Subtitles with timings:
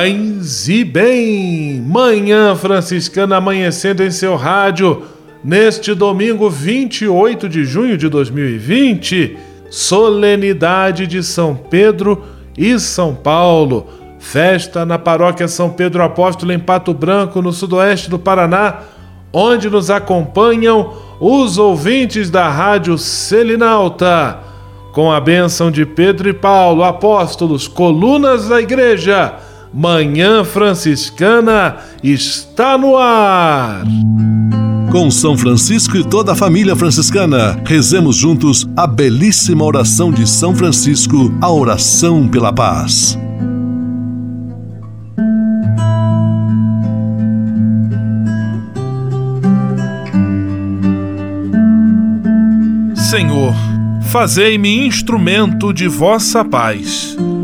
[0.00, 1.78] Paz e bem!
[1.86, 5.02] Manhã Franciscana amanhecendo em seu rádio
[5.44, 9.36] neste domingo 28 de junho de 2020,
[9.68, 12.24] solenidade de São Pedro
[12.56, 13.88] e São Paulo.
[14.18, 18.78] Festa na paróquia São Pedro Apóstolo em Pato Branco, no sudoeste do Paraná,
[19.30, 24.38] onde nos acompanham os ouvintes da Rádio Selinalta.
[24.94, 32.96] Com a bênção de Pedro e Paulo, apóstolos, colunas da igreja Manhã Franciscana está no
[32.96, 33.84] ar.
[34.90, 40.56] Com São Francisco e toda a família franciscana, rezemos juntos a belíssima oração de São
[40.56, 43.16] Francisco, a oração pela paz.
[52.96, 53.54] Senhor,
[54.10, 57.16] fazei-me instrumento de vossa paz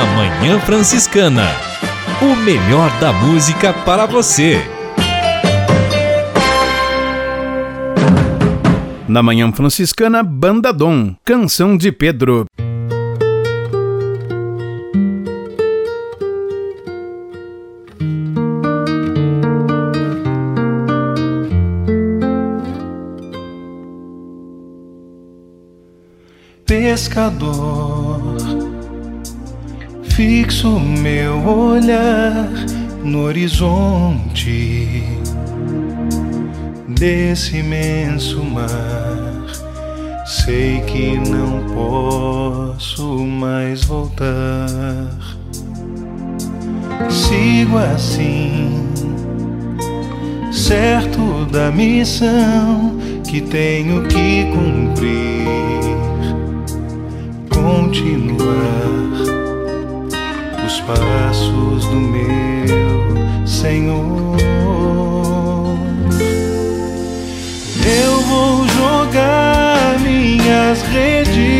[0.00, 1.46] Na Manhã Franciscana.
[2.22, 4.58] O melhor da música para você.
[9.06, 12.46] Na Manhã Franciscana, Banda Dom, Canção de Pedro.
[26.64, 27.79] Pescador
[30.14, 32.48] fixo meu olhar
[33.02, 35.02] no horizonte
[36.88, 39.46] desse imenso mar.
[40.26, 45.08] Sei que não posso mais voltar.
[47.08, 48.88] Sigo assim,
[50.52, 52.98] certo da missão
[53.28, 55.40] que tenho que cumprir.
[57.48, 59.29] Continuar
[60.98, 64.36] passos do meu Senhor.
[67.84, 71.59] Eu vou jogar minhas redes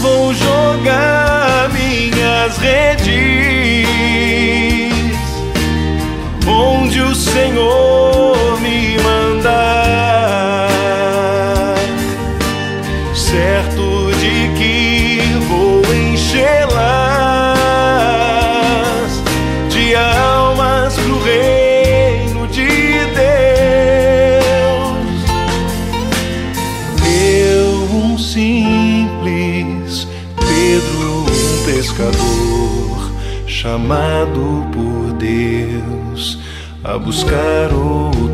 [0.00, 3.06] Vou jogar minhas redes
[6.46, 9.85] onde o Senhor me mandar,
[36.98, 38.25] buscar outro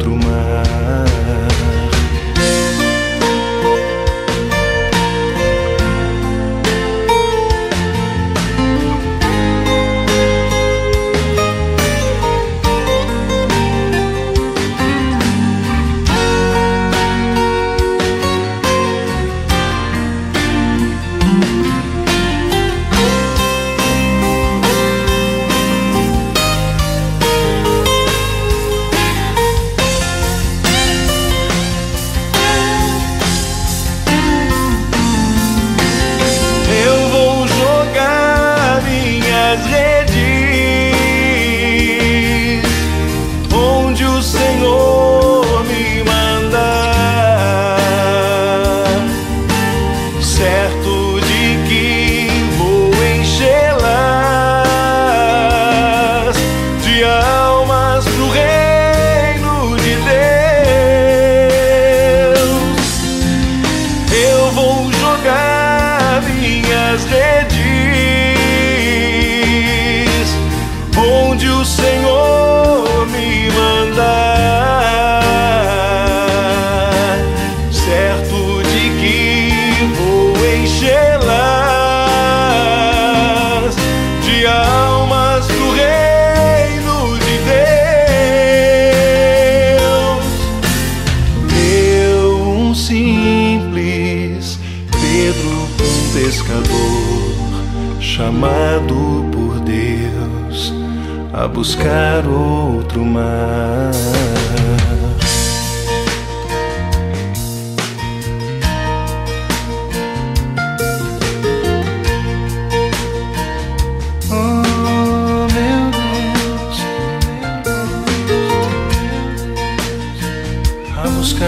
[121.23, 121.47] buscar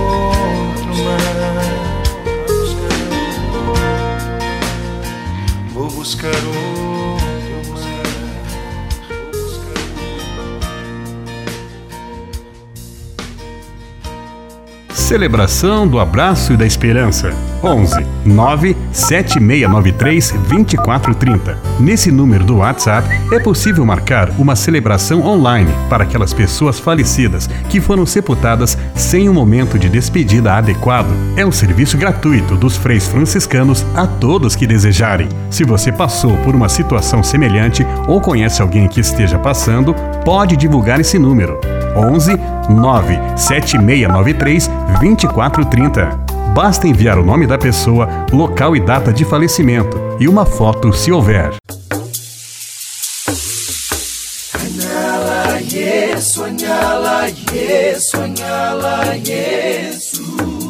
[0.00, 1.20] outro mar.
[5.74, 7.20] Vou buscar outro
[14.88, 17.49] Celebração do Abraço e da Esperança.
[17.62, 21.58] 11 9 7693 2430.
[21.78, 27.80] Nesse número do WhatsApp é possível marcar uma celebração online para aquelas pessoas falecidas que
[27.80, 31.10] foram sepultadas sem um momento de despedida adequado.
[31.36, 35.28] É um serviço gratuito dos freis franciscanos a todos que desejarem.
[35.50, 41.00] Se você passou por uma situação semelhante ou conhece alguém que esteja passando, pode divulgar
[41.00, 41.58] esse número.
[41.96, 44.70] 11 97693
[45.00, 46.29] 2430.
[46.54, 51.12] Basta enviar o nome da pessoa, local e data de falecimento e uma foto se
[51.12, 51.54] houver.
[58.00, 60.69] Sonhala, yes.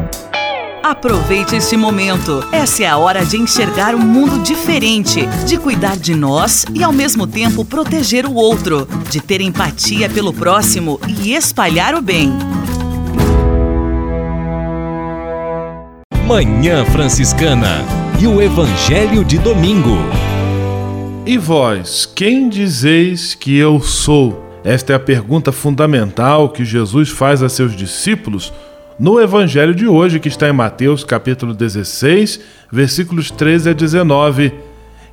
[0.83, 2.43] Aproveite este momento.
[2.51, 6.91] Essa é a hora de enxergar um mundo diferente, de cuidar de nós e ao
[6.91, 12.31] mesmo tempo proteger o outro, de ter empatia pelo próximo e espalhar o bem.
[16.25, 17.85] Manhã Franciscana
[18.19, 19.97] e o Evangelho de Domingo.
[21.27, 24.43] E vós, quem dizeis que eu sou?
[24.63, 28.51] Esta é a pergunta fundamental que Jesus faz a seus discípulos
[28.99, 32.39] no evangelho de hoje, que está em Mateus capítulo 16,
[32.71, 34.53] versículos 13 a 19.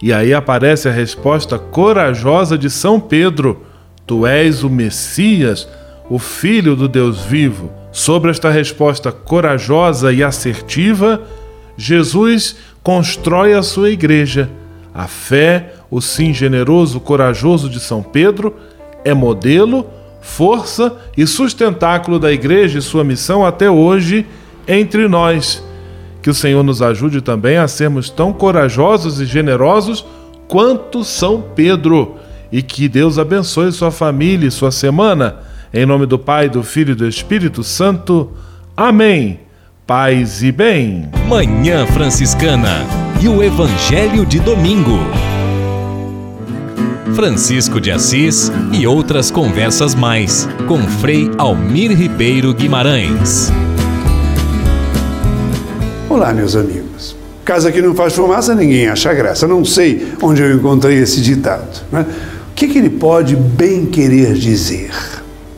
[0.03, 3.63] E aí aparece a resposta corajosa de São Pedro:
[4.07, 5.69] Tu és o Messias,
[6.09, 7.73] o Filho do Deus vivo.
[7.91, 11.23] Sobre esta resposta corajosa e assertiva,
[11.77, 14.49] Jesus constrói a sua igreja.
[14.95, 18.57] A fé, o sim generoso, corajoso de São Pedro,
[19.05, 19.87] é modelo
[20.21, 24.27] força e sustentáculo da igreja e sua missão até hoje
[24.67, 25.65] entre nós.
[26.21, 30.05] Que o Senhor nos ajude também a sermos tão corajosos e generosos
[30.47, 32.17] quanto São Pedro.
[32.51, 35.37] E que Deus abençoe sua família e sua semana.
[35.73, 38.33] Em nome do Pai, do Filho e do Espírito Santo.
[38.77, 39.41] Amém.
[39.87, 41.09] Paz e bem.
[41.29, 42.87] Manhã Franciscana
[43.21, 44.99] e o Evangelho de Domingo.
[47.19, 53.51] Francisco de Assis e outras conversas mais com Frei Almir Ribeiro Guimarães.
[56.09, 57.17] Olá, meus amigos.
[57.45, 59.49] Casa que não faz fumaça, ninguém acha graça.
[59.49, 61.83] Não sei onde eu encontrei esse ditado.
[61.91, 62.07] Né?
[62.53, 64.93] O que, que ele pode bem querer dizer?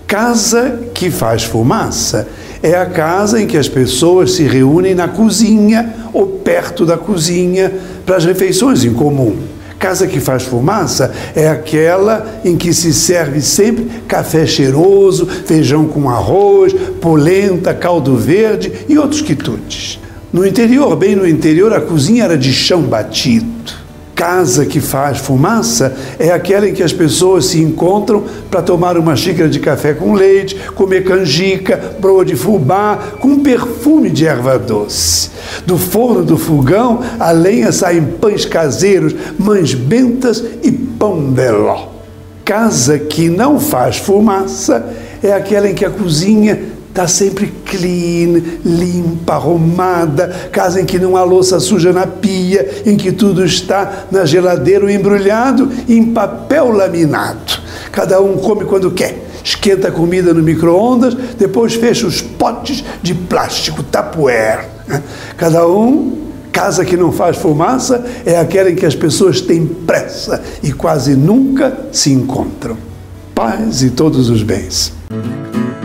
[0.07, 2.27] Casa que faz fumaça
[2.63, 7.71] é a casa em que as pessoas se reúnem na cozinha ou perto da cozinha
[8.07, 9.60] para as refeições em comum.
[9.81, 16.11] Casa que faz fumaça é aquela em que se serve sempre café cheiroso, feijão com
[16.11, 19.99] arroz, polenta, caldo verde e outros quitutes.
[20.31, 23.81] No interior, bem no interior, a cozinha era de chão batido
[24.15, 29.17] casa que faz fumaça é aquela em que as pessoas se encontram para tomar uma
[29.17, 35.31] xícara de café com leite, comer canjica, broa de fubá, com perfume de erva doce.
[35.65, 41.89] Do forno do fogão, a lenha saem pães caseiros, mães bentas e pão de.
[42.45, 46.59] Casa que não faz fumaça é aquela em que a cozinha
[46.91, 52.97] Está sempre clean, limpa, arrumada, casa em que não há louça suja na pia, em
[52.97, 57.61] que tudo está na geladeira embrulhado em papel laminado.
[57.93, 59.17] Cada um come quando quer.
[59.43, 64.69] Esquenta a comida no micro-ondas, depois fecha os potes de plástico, tapuer.
[65.37, 66.19] Cada um
[66.53, 71.15] Casa que não faz fumaça é aquela em que as pessoas têm pressa e quase
[71.15, 72.77] nunca se encontram.
[73.35, 74.93] Paz e todos os bens.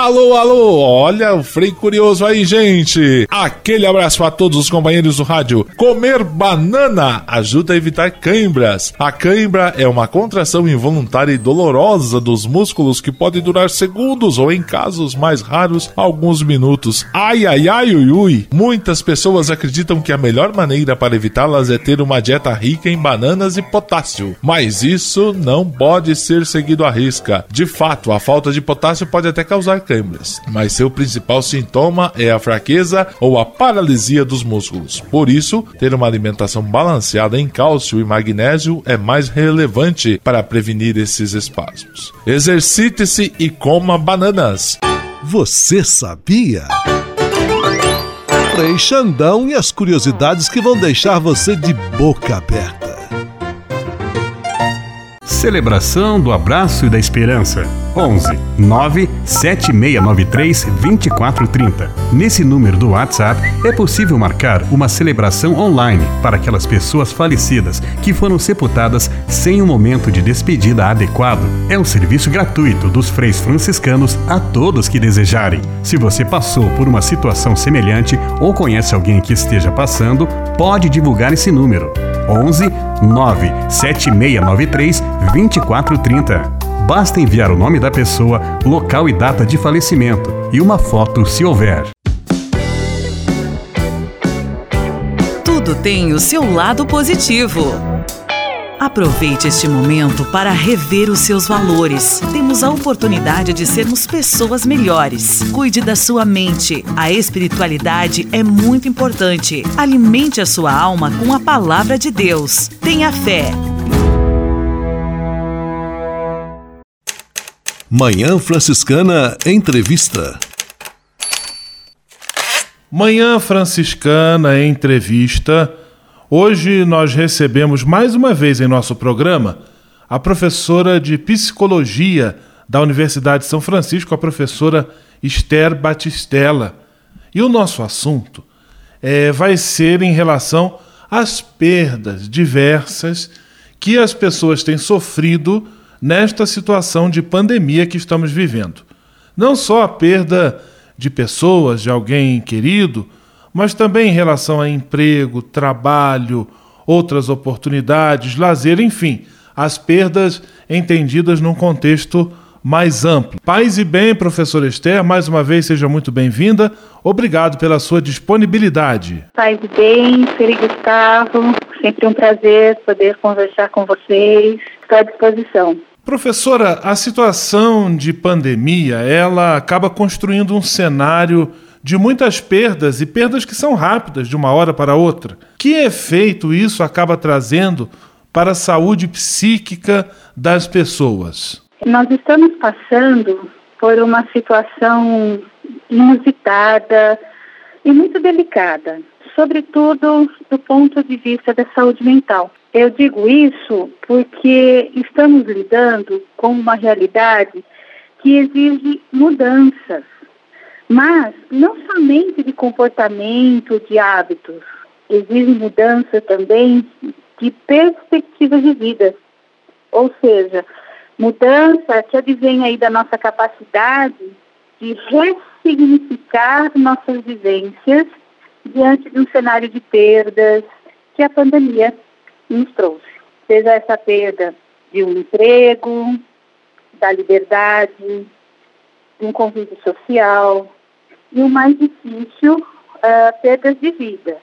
[0.00, 3.28] Alô, alô, olha o Frei Curioso aí, gente.
[3.30, 5.66] Aquele abraço para todos os companheiros do rádio.
[5.76, 8.94] Comer banana ajuda a evitar cãibras.
[8.98, 14.50] A cãibra é uma contração involuntária e dolorosa dos músculos que pode durar segundos ou,
[14.50, 17.04] em casos mais raros, alguns minutos.
[17.12, 18.48] Ai, ai, ai, ui, ui.
[18.50, 22.96] Muitas pessoas acreditam que a melhor maneira para evitá-las é ter uma dieta rica em
[22.96, 24.34] bananas e potássio.
[24.40, 27.44] Mas isso não pode ser seguido à risca.
[27.52, 32.30] De fato, a falta de potássio pode até causar câimbras, mas seu principal sintoma é
[32.30, 35.00] a fraqueza ou a paralisia dos músculos.
[35.00, 40.96] Por isso, ter uma alimentação balanceada em cálcio e magnésio é mais relevante para prevenir
[40.96, 42.12] esses espasmos.
[42.24, 44.78] Exercite-se e coma bananas.
[45.24, 46.68] Você sabia?
[48.54, 52.96] Frei Xandão e as curiosidades que vão deixar você de boca aberta.
[55.24, 57.64] Celebração do Abraço e da Esperança.
[57.96, 61.90] 11 9 7693 2430.
[62.12, 68.12] Nesse número do WhatsApp é possível marcar uma celebração online para aquelas pessoas falecidas que
[68.12, 71.42] foram sepultadas sem um momento de despedida adequado.
[71.68, 75.60] É um serviço gratuito dos freis franciscanos a todos que desejarem.
[75.82, 81.32] Se você passou por uma situação semelhante ou conhece alguém que esteja passando, pode divulgar
[81.32, 81.92] esse número.
[82.28, 82.70] 11
[83.02, 86.59] 97693 2430.
[86.86, 91.44] Basta enviar o nome da pessoa, local e data de falecimento e uma foto se
[91.44, 91.88] houver.
[95.44, 97.72] Tudo tem o seu lado positivo.
[98.80, 102.18] Aproveite este momento para rever os seus valores.
[102.32, 105.42] Temos a oportunidade de sermos pessoas melhores.
[105.52, 106.82] Cuide da sua mente.
[106.96, 109.62] A espiritualidade é muito importante.
[109.76, 112.70] Alimente a sua alma com a palavra de Deus.
[112.80, 113.52] Tenha fé.
[117.92, 120.38] Manhã Franciscana Entrevista.
[122.88, 125.74] Manhã Franciscana Entrevista
[126.32, 129.58] Hoje nós recebemos mais uma vez em nosso programa
[130.08, 134.88] a professora de psicologia da Universidade de São Francisco, a professora
[135.20, 136.76] Esther Batistella.
[137.34, 138.44] E o nosso assunto
[139.02, 140.78] é, vai ser em relação
[141.10, 143.28] às perdas diversas
[143.80, 145.66] que as pessoas têm sofrido
[146.00, 148.82] nesta situação de pandemia que estamos vivendo.
[149.36, 150.60] Não só a perda
[150.96, 153.06] de pessoas, de alguém querido,
[153.52, 156.46] mas também em relação a emprego, trabalho,
[156.86, 159.24] outras oportunidades, lazer, enfim,
[159.56, 163.40] as perdas entendidas num contexto mais amplo.
[163.44, 166.70] Paz e bem, professor Esther, mais uma vez seja muito bem-vinda.
[167.02, 169.24] Obrigado pela sua disponibilidade.
[169.34, 174.60] Paz e bem, Feliz Gustavo, sempre um prazer poder conversar com vocês.
[174.82, 175.76] Estou à disposição.
[176.10, 181.52] Professora, a situação de pandemia, ela acaba construindo um cenário
[181.84, 185.38] de muitas perdas e perdas que são rápidas de uma hora para outra.
[185.56, 187.88] Que efeito isso acaba trazendo
[188.32, 191.62] para a saúde psíquica das pessoas?
[191.86, 193.48] Nós estamos passando
[193.78, 195.40] por uma situação
[195.88, 197.20] inusitada
[197.84, 199.00] e muito delicada,
[199.36, 202.50] sobretudo do ponto de vista da saúde mental.
[202.72, 207.64] Eu digo isso porque estamos lidando com uma realidade
[208.20, 210.04] que exige mudanças,
[210.88, 214.62] mas não somente de comportamento, de hábitos,
[215.08, 216.86] exige mudança também
[217.40, 219.14] de perspectivas de vida.
[219.90, 220.64] Ou seja,
[221.18, 224.14] mudança que advém aí da nossa capacidade
[224.80, 228.06] de ressignificar nossas vivências
[228.64, 230.62] diante de um cenário de perdas
[231.16, 231.92] que a pandemia
[232.50, 233.06] nos trouxe.
[233.46, 234.54] Seja essa perda
[234.92, 236.18] de um emprego,
[236.94, 238.26] da liberdade,
[239.18, 240.70] de um convívio social,
[241.32, 244.38] e o mais difícil, uh, perdas de vida.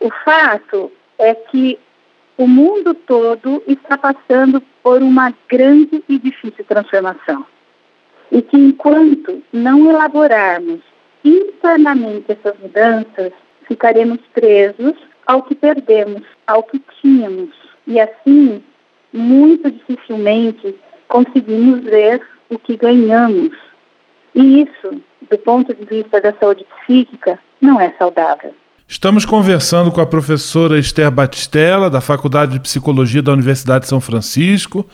[0.00, 1.78] O fato é que
[2.36, 7.46] o mundo todo está passando por uma grande e difícil transformação.
[8.30, 10.80] E que enquanto não elaborarmos
[11.24, 13.32] internamente essas mudanças,
[13.66, 14.94] ficaremos presos
[15.26, 17.50] ao que perdemos, ao que tínhamos.
[17.86, 18.62] E assim,
[19.12, 20.74] muito dificilmente
[21.08, 23.52] conseguimos ver o que ganhamos.
[24.34, 28.54] E isso, do ponto de vista da saúde psíquica, não é saudável.
[28.88, 34.00] Estamos conversando com a professora Esther Batistella, da Faculdade de Psicologia da Universidade de São
[34.00, 34.86] Francisco.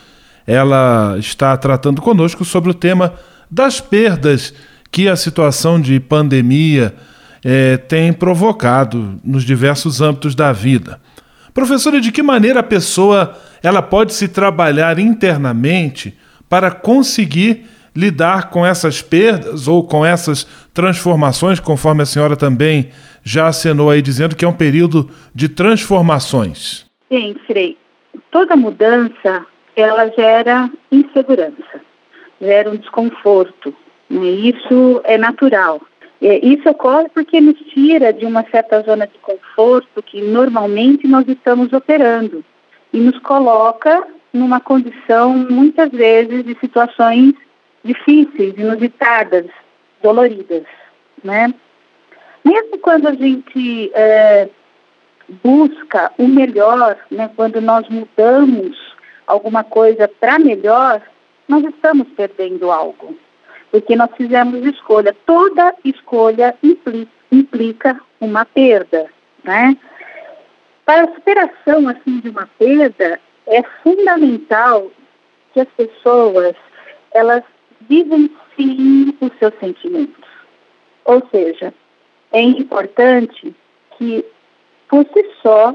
[0.46, 3.14] Ela está tratando conosco sobre o tema
[3.50, 4.54] das perdas
[4.90, 6.94] que a situação de pandemia
[7.44, 11.00] eh, tem provocado nos diversos âmbitos da vida.
[11.52, 16.16] Professora, de que maneira a pessoa ela pode se trabalhar internamente
[16.48, 22.88] para conseguir lidar com essas perdas ou com essas transformações, conforme a senhora também
[23.22, 26.86] já acenou aí dizendo que é um período de transformações.
[27.10, 27.76] Sim, Frei.
[28.30, 31.80] Toda mudança, ela gera insegurança,
[32.40, 33.74] gera um desconforto.
[34.08, 34.26] Né?
[34.26, 35.80] Isso é natural.
[36.22, 41.72] Isso ocorre porque nos tira de uma certa zona de conforto que normalmente nós estamos
[41.72, 42.44] operando
[42.92, 47.34] e nos coloca numa condição, muitas vezes, de situações
[47.84, 49.46] difíceis, inusitadas,
[50.00, 50.64] doloridas,
[51.24, 51.52] né?
[52.44, 54.48] Mesmo quando a gente é,
[55.42, 58.76] busca o melhor, né, quando nós mudamos
[59.26, 61.02] alguma coisa para melhor,
[61.48, 63.16] nós estamos perdendo algo.
[63.72, 65.16] Porque nós fizemos escolha.
[65.26, 66.54] Toda escolha
[67.32, 69.10] implica, uma perda,
[69.42, 69.76] né?
[70.84, 74.90] Para a superação assim de uma perda, é fundamental
[75.52, 76.54] que as pessoas
[77.12, 77.42] elas
[77.88, 80.28] vivenciem os seus sentimentos.
[81.04, 81.74] Ou seja,
[82.30, 83.54] é importante
[83.96, 84.24] que,
[84.88, 85.74] por si só,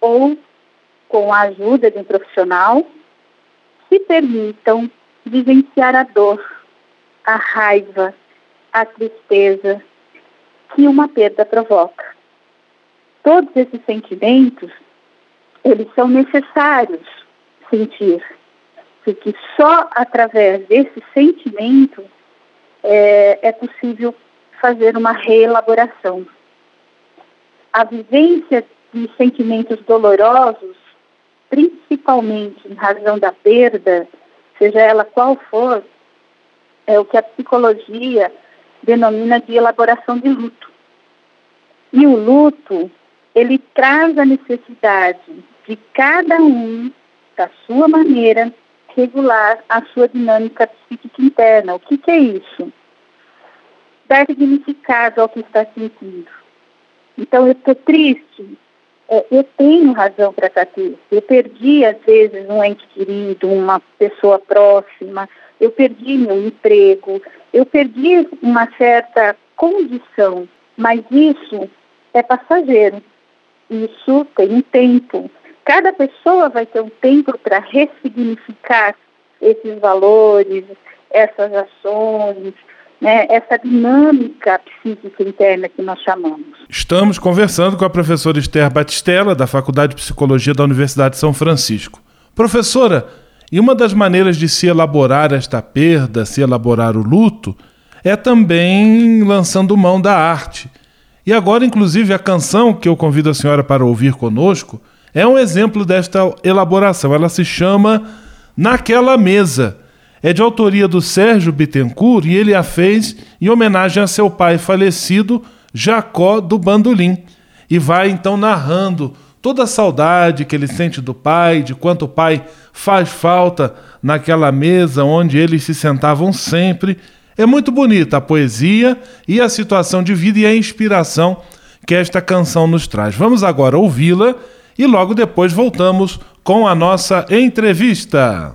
[0.00, 0.36] ou
[1.08, 2.84] com a ajuda de um profissional,
[3.88, 4.90] se permitam
[5.24, 6.42] vivenciar a dor,
[7.26, 8.14] a raiva,
[8.72, 9.82] a tristeza
[10.74, 12.14] que uma perda provoca.
[13.22, 14.70] Todos esses sentimentos,
[15.64, 17.06] eles são necessários
[17.68, 18.24] sentir,
[19.04, 22.04] porque só através desse sentimento
[22.84, 24.14] é, é possível
[24.60, 26.24] fazer uma reelaboração.
[27.72, 30.76] A vivência de sentimentos dolorosos,
[31.50, 34.06] principalmente em razão da perda,
[34.58, 35.82] seja ela qual for,
[36.86, 38.32] é o que a psicologia
[38.82, 40.70] denomina de elaboração de luto.
[41.92, 42.90] E o luto,
[43.34, 46.90] ele traz a necessidade de cada um,
[47.36, 48.52] da sua maneira,
[48.94, 51.74] regular a sua dinâmica psíquica interna.
[51.74, 52.72] O que, que é isso?
[54.08, 56.28] dar significado ao que está sentindo.
[57.18, 58.58] Então, eu estou triste,
[59.08, 60.98] é, eu tenho razão para estar triste.
[61.10, 65.28] Eu perdi, às vezes, um ente querido, uma pessoa próxima,
[65.60, 67.20] eu perdi meu emprego,
[67.52, 71.68] eu perdi uma certa condição, mas isso
[72.12, 73.02] é passageiro.
[73.70, 75.30] Isso tem um tempo.
[75.64, 78.94] Cada pessoa vai ter um tempo para ressignificar
[79.40, 80.64] esses valores,
[81.10, 82.54] essas ações,
[83.00, 86.46] né, essa dinâmica psíquica interna que nós chamamos.
[86.68, 91.34] Estamos conversando com a professora Esther Batistella, da Faculdade de Psicologia da Universidade de São
[91.34, 92.00] Francisco.
[92.34, 93.08] Professora,
[93.50, 97.56] e uma das maneiras de se elaborar esta perda, se elaborar o luto,
[98.02, 100.70] é também lançando mão da arte.
[101.24, 104.80] E agora, inclusive, a canção que eu convido a senhora para ouvir conosco
[105.12, 107.14] é um exemplo desta elaboração.
[107.14, 108.04] Ela se chama
[108.56, 109.78] Naquela Mesa.
[110.22, 114.58] É de autoria do Sérgio Bittencourt e ele a fez em homenagem a seu pai
[114.58, 117.18] falecido, Jacó do Bandolim.
[117.68, 122.08] E vai então narrando toda a saudade que ele sente do pai, de quanto o
[122.08, 126.98] pai faz falta naquela mesa onde eles se sentavam sempre.
[127.36, 131.38] É muito bonita a poesia e a situação de vida e a inspiração
[131.86, 133.14] que esta canção nos traz.
[133.14, 134.34] Vamos agora ouvi-la
[134.78, 138.54] e logo depois voltamos com a nossa entrevista.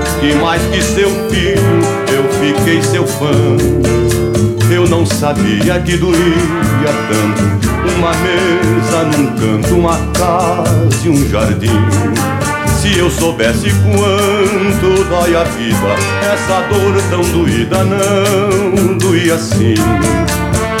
[0.21, 1.81] que mais que seu filho
[2.13, 3.57] eu fiquei seu fã.
[4.71, 6.13] Eu não sabia que doía
[7.09, 11.79] tanto uma mesa num canto, uma casa e um jardim.
[12.79, 19.73] Se eu soubesse quanto dói a vida, essa dor tão doída não doía assim.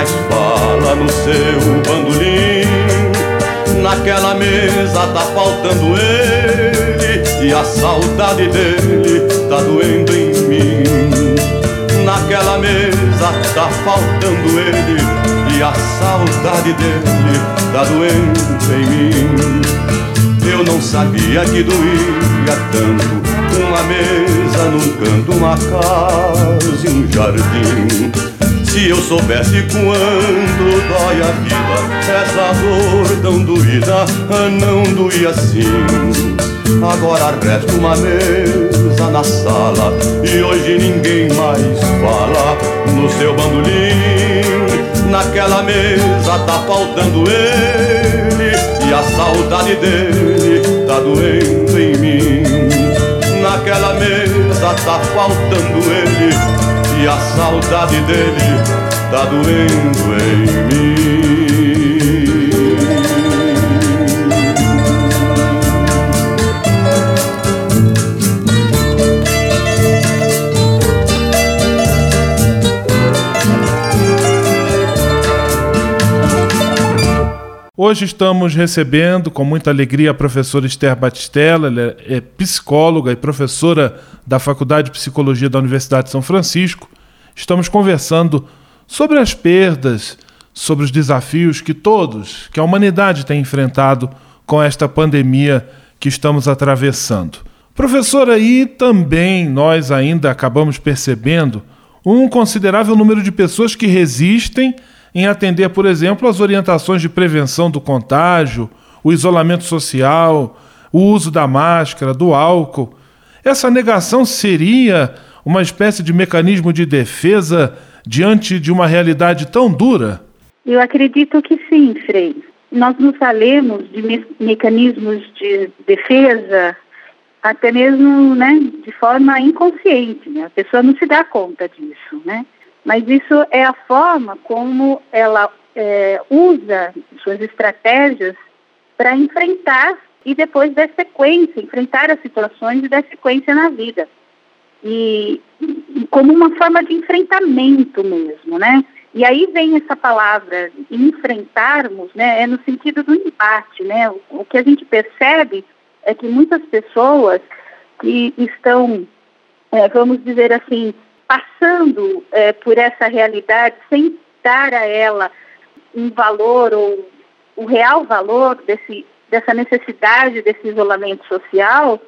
[0.00, 2.64] Mais fala no seu bandolim.
[3.82, 12.04] Naquela mesa tá faltando ele E a saudade dele tá doendo em mim.
[12.04, 15.00] Naquela mesa tá faltando ele
[15.56, 17.40] E a saudade dele
[17.72, 18.40] tá doendo
[18.74, 19.62] em mim.
[20.50, 23.20] Eu não sabia que doía tanto
[23.56, 28.39] uma mesa num canto, uma casa e um jardim.
[28.70, 31.76] Se eu soubesse quanto dói a vida,
[32.08, 34.04] essa dor tão doída
[34.60, 35.64] não doía assim.
[36.80, 42.56] Agora resta uma mesa na sala e hoje ninguém mais fala
[42.94, 45.10] no seu bandolim.
[45.10, 48.52] Naquela mesa tá faltando ele
[48.88, 52.80] e a saudade dele tá doendo em mim
[53.42, 56.69] naquela mesa tá faltando ele
[57.02, 58.60] e a saudade dele
[59.10, 61.79] tá doendo em mim.
[77.90, 84.00] Hoje estamos recebendo com muita alegria a professora Esther Batistella, ela é psicóloga e professora
[84.24, 86.88] da Faculdade de Psicologia da Universidade de São Francisco.
[87.34, 88.46] Estamos conversando
[88.86, 90.16] sobre as perdas,
[90.54, 94.08] sobre os desafios que todos, que a humanidade tem enfrentado
[94.46, 97.38] com esta pandemia que estamos atravessando.
[97.74, 101.60] Professora, e também nós ainda acabamos percebendo
[102.06, 104.76] um considerável número de pessoas que resistem
[105.14, 108.70] em atender, por exemplo, as orientações de prevenção do contágio,
[109.02, 110.58] o isolamento social,
[110.92, 112.94] o uso da máscara, do álcool.
[113.44, 120.22] Essa negação seria uma espécie de mecanismo de defesa diante de uma realidade tão dura?
[120.64, 122.36] Eu acredito que sim, Frei.
[122.70, 126.76] Nós nos valemos de me mecanismos de defesa
[127.42, 130.28] até mesmo né, de forma inconsciente.
[130.28, 130.44] Né?
[130.44, 132.44] A pessoa não se dá conta disso, né?
[132.84, 138.34] Mas isso é a forma como ela é, usa suas estratégias
[138.96, 144.08] para enfrentar e depois dar sequência, enfrentar as situações e dar sequência na vida.
[144.82, 145.40] E,
[146.10, 148.84] como uma forma de enfrentamento mesmo, né?
[149.12, 152.42] E aí vem essa palavra enfrentarmos, né?
[152.42, 154.08] É no sentido do embate, né?
[154.10, 155.64] O, o que a gente percebe
[156.02, 157.40] é que muitas pessoas
[158.00, 159.06] que estão,
[159.72, 160.94] é, vamos dizer assim,
[161.30, 165.30] passando é, por essa realidade sem dar a ela
[165.94, 167.08] um valor ou
[167.54, 172.00] o real valor desse, dessa necessidade desse isolamento social,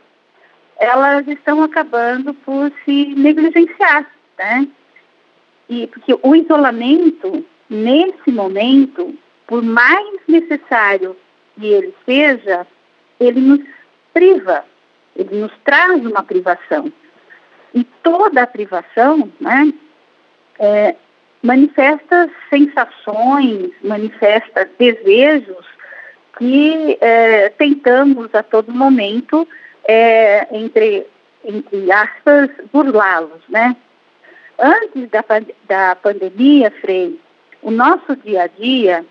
[0.77, 4.67] elas estão acabando por se negligenciar, né?
[5.69, 11.17] E porque o isolamento, nesse momento, por mais necessário
[11.55, 12.67] que ele seja,
[13.21, 13.61] ele nos
[14.13, 14.65] priva,
[15.15, 16.93] ele nos traz uma privação.
[17.75, 19.73] E toda a privação, né,
[20.59, 20.95] é,
[21.43, 25.67] manifesta sensações, manifesta desejos
[26.39, 29.47] que é, tentamos a todo momento,
[29.85, 31.07] é, entre,
[31.45, 33.77] entre aspas, burlá-los, né?
[34.59, 35.25] Antes da,
[35.67, 37.19] da pandemia, Frei,
[37.63, 39.05] o nosso dia a dia,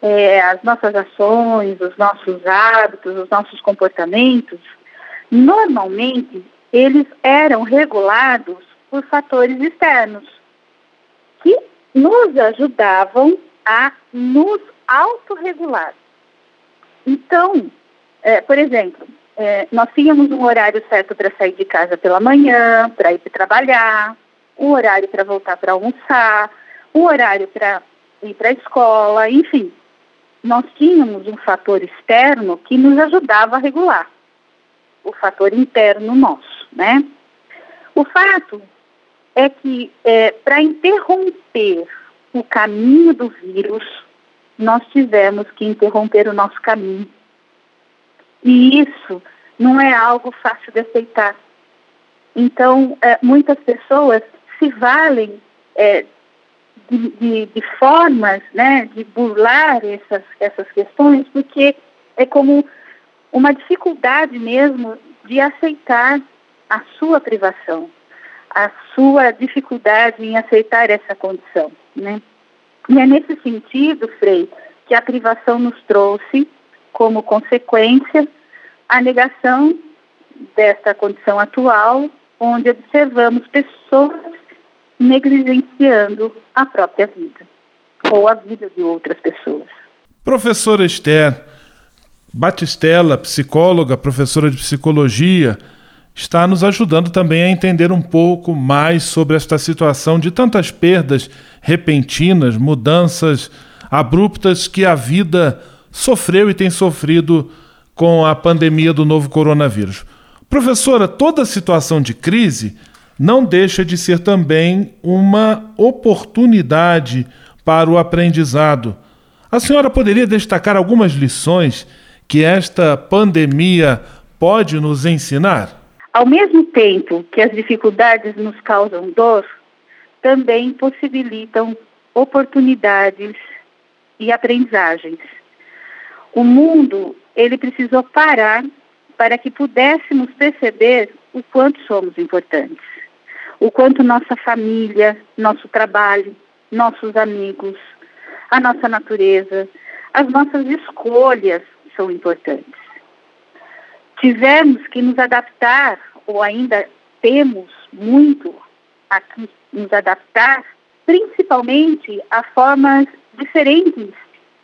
[0.00, 4.60] é, as nossas ações, os nossos hábitos, os nossos comportamentos,
[5.30, 8.58] normalmente eles eram regulados
[8.90, 10.28] por fatores externos
[11.40, 11.56] que
[11.94, 15.94] nos ajudavam a nos autorregular.
[17.06, 17.70] Então,
[18.24, 19.06] é, por exemplo,
[19.36, 24.16] é, nós tínhamos um horário certo para sair de casa pela manhã, para ir trabalhar,
[24.58, 26.50] um horário para voltar para almoçar,
[26.92, 27.82] um horário para
[28.20, 29.72] ir para a escola, enfim.
[30.42, 34.10] Nós tínhamos um fator externo que nos ajudava a regular,
[35.04, 37.04] o fator interno nosso, né?
[37.94, 38.60] O fato
[39.34, 41.86] é que, é, para interromper
[42.32, 43.84] o caminho do vírus,
[44.58, 47.08] nós tivemos que interromper o nosso caminho.
[48.42, 49.22] E isso
[49.58, 51.36] não é algo fácil de aceitar.
[52.34, 54.22] Então, é, muitas pessoas
[54.58, 55.40] se valem
[55.76, 56.04] é,
[56.90, 61.76] de, de, de, formas né, de burlar essas, essas questões, porque
[62.16, 62.66] é como
[63.32, 66.20] uma dificuldade mesmo de aceitar
[66.68, 67.90] a sua privação,
[68.50, 71.72] a sua dificuldade em aceitar essa condição.
[71.94, 72.20] Né?
[72.88, 74.48] E é nesse sentido, Frei,
[74.86, 76.48] que a privação nos trouxe
[76.92, 78.28] como consequência
[78.88, 79.76] a negação
[80.56, 84.34] desta condição atual, onde observamos pessoas
[84.98, 87.46] negligenciando a própria vida
[88.10, 89.68] ou a vida de outras pessoas.
[90.22, 91.42] Professora Esther
[92.36, 95.56] Batistella, psicóloga, professora de psicologia,
[96.14, 101.28] está nos ajudando também a entender um pouco mais sobre esta situação de tantas perdas
[101.60, 103.50] repentinas, mudanças
[103.90, 107.50] abruptas que a vida sofreu e tem sofrido
[107.94, 110.04] com a pandemia do novo coronavírus.
[110.48, 112.76] Professora, toda situação de crise
[113.18, 117.26] não deixa de ser também uma oportunidade
[117.64, 118.96] para o aprendizado.
[119.50, 121.86] A senhora poderia destacar algumas lições
[122.26, 124.00] que esta pandemia
[124.38, 125.83] pode nos ensinar?
[126.14, 129.44] Ao mesmo tempo que as dificuldades nos causam dor,
[130.22, 131.76] também possibilitam
[132.14, 133.34] oportunidades
[134.20, 135.18] e aprendizagens.
[136.32, 138.64] O mundo, ele precisou parar
[139.16, 142.86] para que pudéssemos perceber o quanto somos importantes,
[143.58, 146.36] o quanto nossa família, nosso trabalho,
[146.70, 147.76] nossos amigos,
[148.52, 149.68] a nossa natureza,
[150.12, 151.62] as nossas escolhas
[151.96, 152.83] são importantes
[154.24, 156.88] tivemos que nos adaptar, ou ainda
[157.20, 158.54] temos muito
[159.10, 160.64] aqui nos adaptar,
[161.04, 163.06] principalmente a formas
[163.38, 164.14] diferentes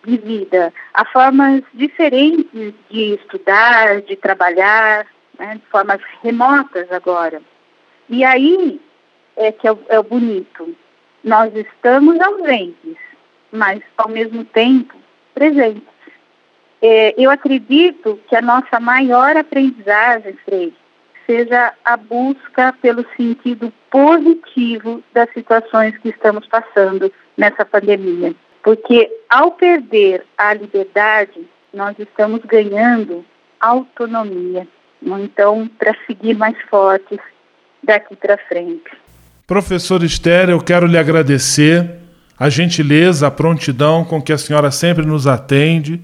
[0.02, 5.06] de vida, a formas diferentes de estudar, de trabalhar,
[5.38, 7.42] né, de formas remotas agora.
[8.08, 8.80] E aí
[9.36, 10.74] é que é o, é o bonito.
[11.22, 12.96] Nós estamos ausentes,
[13.52, 14.96] mas ao mesmo tempo
[15.34, 15.99] presentes.
[16.82, 20.72] É, eu acredito que a nossa maior aprendizagem, Frei,
[21.26, 28.34] seja a busca pelo sentido positivo das situações que estamos passando nessa pandemia.
[28.62, 33.24] Porque ao perder a liberdade, nós estamos ganhando
[33.60, 34.66] autonomia.
[35.02, 37.18] Então, para seguir mais fortes
[37.82, 38.90] daqui para frente.
[39.46, 41.98] Professor Esther, eu quero lhe agradecer
[42.38, 46.00] a gentileza, a prontidão com que a senhora sempre nos atende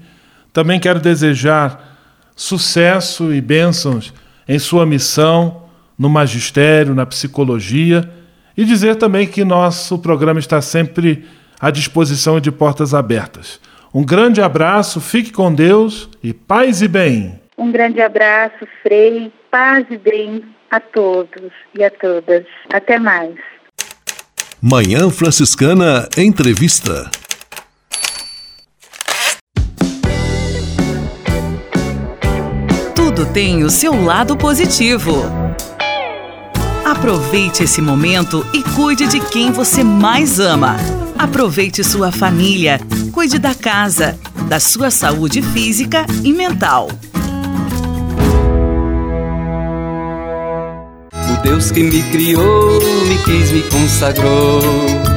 [0.53, 1.97] também quero desejar
[2.35, 4.13] sucesso e bênçãos
[4.47, 5.63] em sua missão
[5.97, 8.09] no magistério, na psicologia
[8.55, 11.25] e dizer também que nosso programa está sempre
[11.59, 13.59] à disposição de portas abertas.
[13.93, 17.39] Um grande abraço, fique com Deus e paz e bem.
[17.57, 22.45] Um grande abraço, Frei, paz e bem a todos e a todas.
[22.71, 23.35] Até mais.
[24.61, 27.09] Manhã Franciscana Entrevista.
[33.17, 35.23] Tudo tem o seu lado positivo.
[36.85, 40.75] Aproveite esse momento e cuide de quem você mais ama.
[41.17, 42.79] Aproveite sua família,
[43.11, 44.15] cuide da casa,
[44.47, 46.89] da sua saúde física e mental.
[51.11, 55.16] O Deus que me criou, me quis, me consagrou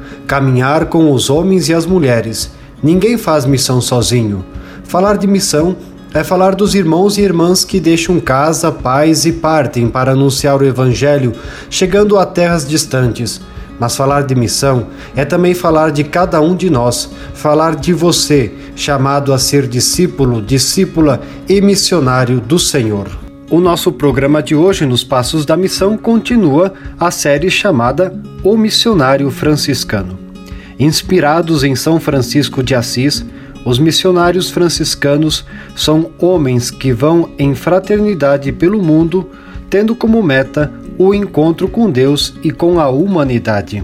[0.31, 2.51] caminhar com os homens e as mulheres.
[2.81, 4.45] Ninguém faz missão sozinho.
[4.85, 5.75] Falar de missão
[6.13, 10.65] é falar dos irmãos e irmãs que deixam casa, pais e partem para anunciar o
[10.65, 11.33] Evangelho,
[11.69, 13.41] chegando a terras distantes.
[13.77, 18.53] Mas falar de missão é também falar de cada um de nós, falar de você,
[18.73, 23.09] chamado a ser discípulo, discípula e missionário do Senhor.
[23.49, 29.29] O nosso programa de hoje, nos Passos da Missão, continua a série chamada O Missionário
[29.29, 30.20] Franciscano.
[30.81, 33.23] Inspirados em São Francisco de Assis,
[33.63, 39.29] os missionários franciscanos são homens que vão em fraternidade pelo mundo,
[39.69, 43.83] tendo como meta o encontro com Deus e com a humanidade.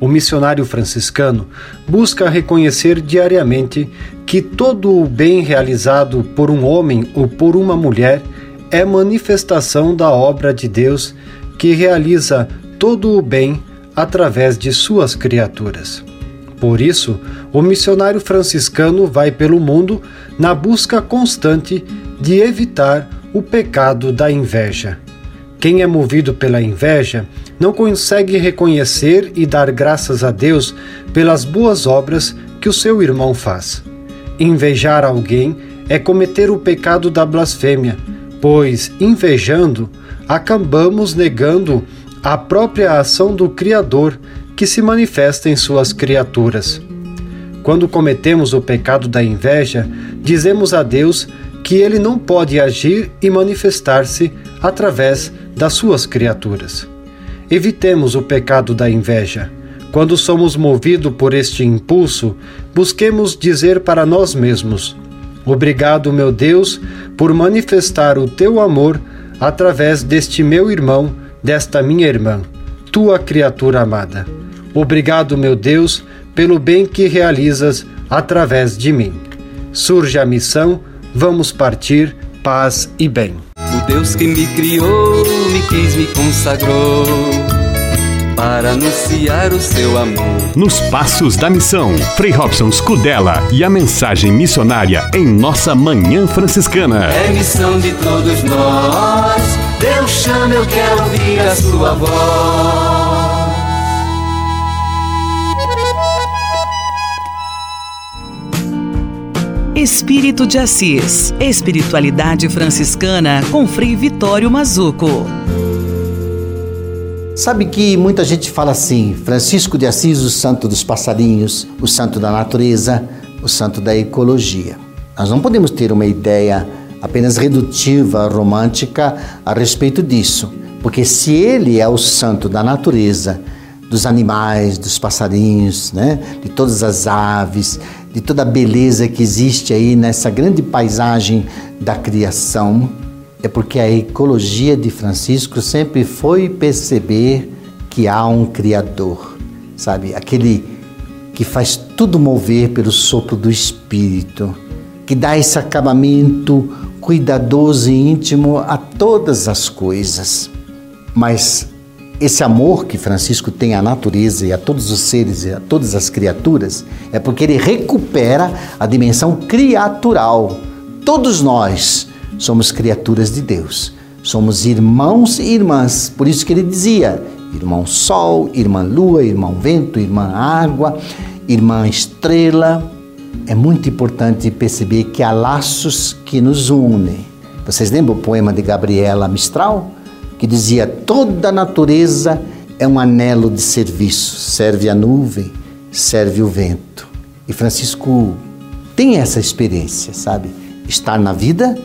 [0.00, 1.46] O missionário franciscano
[1.86, 3.86] busca reconhecer diariamente
[4.24, 8.22] que todo o bem realizado por um homem ou por uma mulher
[8.70, 11.14] é manifestação da obra de Deus
[11.58, 13.62] que realiza todo o bem
[13.94, 16.02] através de suas criaturas.
[16.64, 17.20] Por isso,
[17.52, 20.00] o missionário franciscano vai pelo mundo
[20.38, 21.84] na busca constante
[22.18, 24.98] de evitar o pecado da inveja.
[25.60, 27.26] Quem é movido pela inveja
[27.60, 30.74] não consegue reconhecer e dar graças a Deus
[31.12, 33.84] pelas boas obras que o seu irmão faz.
[34.40, 37.94] Invejar alguém é cometer o pecado da blasfêmia
[38.40, 39.90] pois, invejando,
[40.26, 41.84] acabamos negando
[42.22, 44.18] a própria ação do Criador
[44.56, 46.80] que se manifesta em suas criaturas.
[47.62, 49.88] Quando cometemos o pecado da inveja,
[50.22, 51.26] dizemos a Deus
[51.64, 56.86] que ele não pode agir e manifestar-se através das suas criaturas.
[57.50, 59.50] Evitemos o pecado da inveja.
[59.90, 62.36] Quando somos movidos por este impulso,
[62.74, 64.96] busquemos dizer para nós mesmos:
[65.46, 66.80] Obrigado, meu Deus,
[67.16, 69.00] por manifestar o teu amor
[69.38, 72.42] através deste meu irmão, desta minha irmã,
[72.90, 74.43] tua criatura amada.
[74.74, 76.02] Obrigado, meu Deus,
[76.34, 79.12] pelo bem que realizas através de mim.
[79.72, 80.80] Surge a missão,
[81.14, 83.36] vamos partir, paz e bem.
[83.56, 87.04] O Deus que me criou, me quis, me consagrou
[88.36, 90.56] para anunciar o seu amor.
[90.56, 97.06] Nos Passos da Missão, Frei Robson Scudella e a mensagem missionária em nossa Manhã Franciscana.
[97.12, 99.42] É missão de todos nós,
[99.78, 102.83] Deus chama, eu quero ouvir a sua voz.
[109.74, 115.08] Espírito de Assis, Espiritualidade Franciscana com Frei Vitório Mazuco.
[117.34, 122.20] Sabe que muita gente fala assim: Francisco de Assis, o santo dos passarinhos, o santo
[122.20, 123.02] da natureza,
[123.42, 124.78] o santo da ecologia.
[125.18, 126.68] Nós não podemos ter uma ideia
[127.02, 133.40] apenas redutiva, romântica a respeito disso, porque se ele é o santo da natureza,
[133.90, 137.78] dos animais, dos passarinhos, né, de todas as aves,
[138.14, 141.46] de toda a beleza que existe aí nessa grande paisagem
[141.80, 142.88] da criação,
[143.42, 147.52] é porque a ecologia de Francisco sempre foi perceber
[147.90, 149.36] que há um Criador,
[149.76, 150.14] sabe?
[150.14, 150.64] Aquele
[151.34, 154.54] que faz tudo mover pelo sopro do Espírito,
[155.04, 160.48] que dá esse acabamento cuidadoso e íntimo a todas as coisas.
[161.12, 161.68] Mas
[162.20, 165.94] esse amor que Francisco tem à natureza e a todos os seres e a todas
[165.94, 170.56] as criaturas é porque ele recupera a dimensão criatural.
[171.04, 172.06] Todos nós
[172.38, 173.92] somos criaturas de Deus.
[174.22, 176.10] Somos irmãos e irmãs.
[176.16, 180.98] Por isso que ele dizia: irmão sol, irmã lua, irmão vento, irmã água,
[181.48, 182.90] irmã estrela.
[183.46, 187.26] É muito importante perceber que há laços que nos unem.
[187.66, 189.90] Vocês lembram o poema de Gabriela Mistral?
[190.44, 192.38] Que dizia: toda a natureza
[192.78, 195.50] é um anelo de serviço, serve a nuvem,
[195.90, 197.08] serve o vento.
[197.48, 198.34] E Francisco
[198.94, 200.50] tem essa experiência, sabe?
[200.86, 201.78] Estar na vida,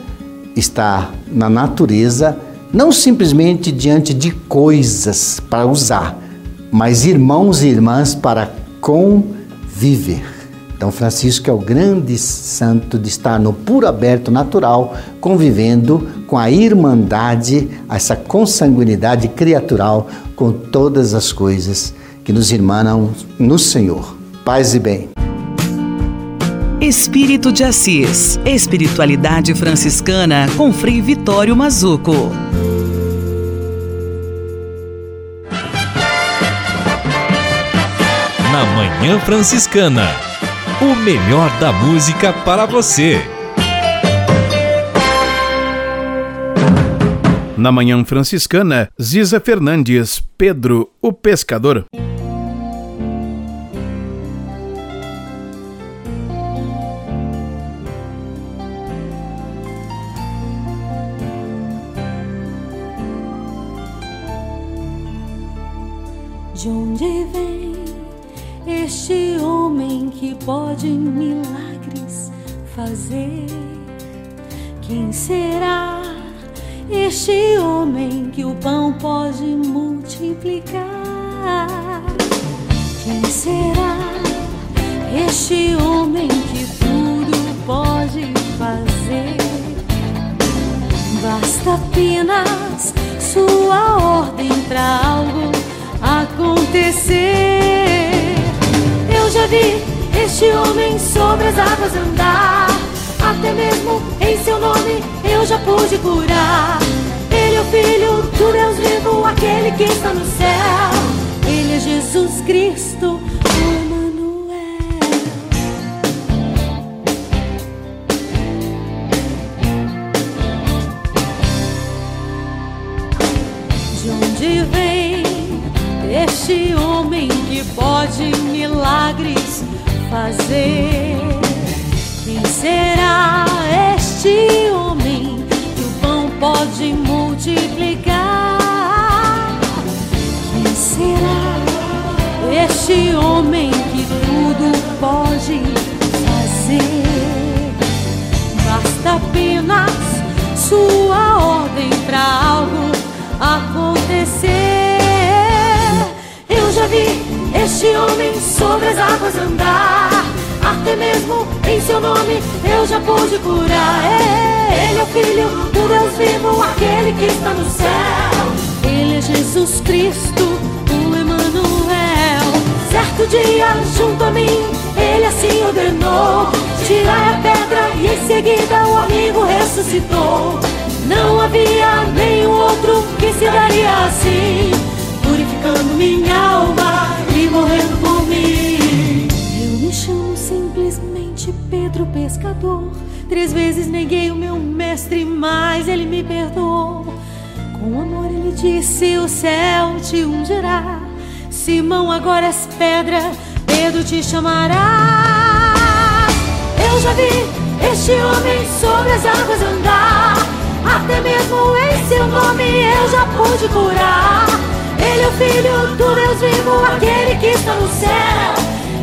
[0.54, 2.36] estar na natureza,
[2.70, 6.18] não simplesmente diante de coisas para usar,
[6.70, 8.52] mas irmãos e irmãs para
[8.82, 10.39] conviver.
[10.80, 16.50] Então, Francisco é o grande santo de estar no puro aberto natural, convivendo com a
[16.50, 21.92] irmandade, essa consanguinidade criatural com todas as coisas
[22.24, 24.16] que nos irmanam no Senhor.
[24.42, 25.10] Paz e bem.
[26.80, 28.40] Espírito de Assis.
[28.46, 32.30] Espiritualidade franciscana com Frei Vitório Mazuco.
[38.50, 40.29] Na Manhã Franciscana.
[40.82, 43.20] O melhor da música para você.
[47.54, 51.84] Na Manhã Franciscana, Ziza Fernandes, Pedro, o Pescador.
[70.44, 72.30] Pode milagres
[72.74, 73.46] fazer?
[74.82, 76.02] Quem será
[76.90, 80.82] este homem que o pão pode multiplicar?
[83.04, 83.98] Quem será
[85.26, 89.36] este homem que tudo pode fazer?
[91.22, 95.52] Basta apenas sua ordem para algo
[96.02, 97.20] acontecer.
[99.14, 99.89] Eu já vi
[100.40, 102.68] este homem sobre as águas andar,
[103.22, 106.78] até mesmo em seu nome eu já pude curar.
[107.30, 111.46] Ele é o Filho do Deus vivo, aquele que está no céu.
[111.46, 114.50] Ele é Jesus Cristo, o Emmanuel.
[124.02, 125.22] De onde vem
[126.24, 128.39] este homem que pode
[130.10, 131.16] fazer?
[132.24, 133.46] Quem será
[133.96, 135.46] este homem
[135.76, 138.58] que o pão pode multiplicar?
[140.52, 145.62] Quem será este homem que tudo pode
[146.26, 147.00] fazer?
[148.64, 149.92] Basta apenas
[150.56, 152.90] sua ordem para algo
[153.40, 154.69] acontecer.
[157.80, 160.10] Este homem sobre as águas andar.
[160.62, 164.02] Até mesmo em seu nome eu já pude curar.
[164.70, 168.84] Ele é o Filho do Deus vivo, aquele que está no céu.
[168.84, 170.42] Ele é Jesus Cristo,
[170.90, 172.52] o Emmanuel.
[172.90, 174.60] Certo dia, junto a mim,
[174.98, 176.48] ele assim ordenou:
[176.86, 180.60] Tirai a pedra e em seguida o amigo ressuscitou.
[181.06, 184.70] Não havia nenhum outro que se daria assim,
[185.22, 189.28] purificando minha alma e morrendo por mim.
[189.62, 192.90] Eu me chamo simplesmente Pedro Pescador.
[193.28, 197.14] Três vezes neguei o meu mestre, mas ele me perdoou.
[197.78, 201.00] Com amor ele disse: O céu te ungirá.
[201.50, 203.20] Simão, agora és pedra,
[203.66, 205.86] Pedro te chamará.
[206.78, 207.28] Eu já vi
[207.92, 210.36] este homem sobre as águas andar.
[210.84, 214.69] Até mesmo em seu nome eu já pude curar.
[215.02, 218.54] Ele é o Filho do Deus vivo, aquele que está no céu.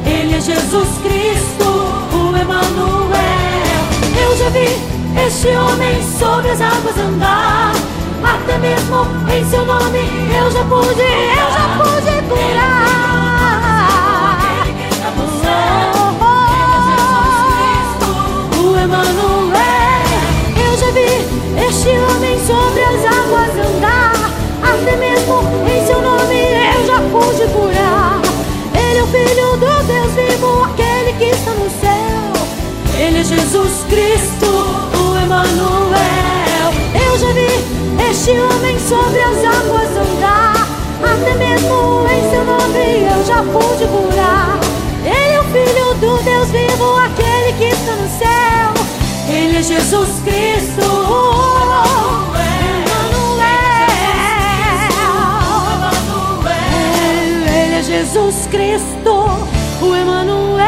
[0.06, 1.66] Ele é Jesus Cristo,
[2.14, 3.18] o Emmanuel.
[4.22, 7.74] Eu já vi este homem sobre as águas andar.
[8.24, 12.87] Até mesmo em seu nome eu já pude, eu já pude curar.
[24.88, 28.22] Até mesmo em seu nome eu já pude curar.
[28.74, 32.32] Ele é o Filho do Deus vivo, aquele que está no céu.
[32.98, 36.72] Ele é Jesus Cristo, o Emmanuel.
[37.06, 37.50] Eu já vi
[38.10, 40.48] este homem sobre as águas andar.
[43.38, 44.60] nunca pude curar.
[45.04, 48.74] Ele é o Filho do Deus vivo, aquele que está no céu.
[49.30, 52.37] Ele é Jesus Cristo.
[57.98, 59.26] Jesus Cristo,
[59.82, 60.68] o Emanuel.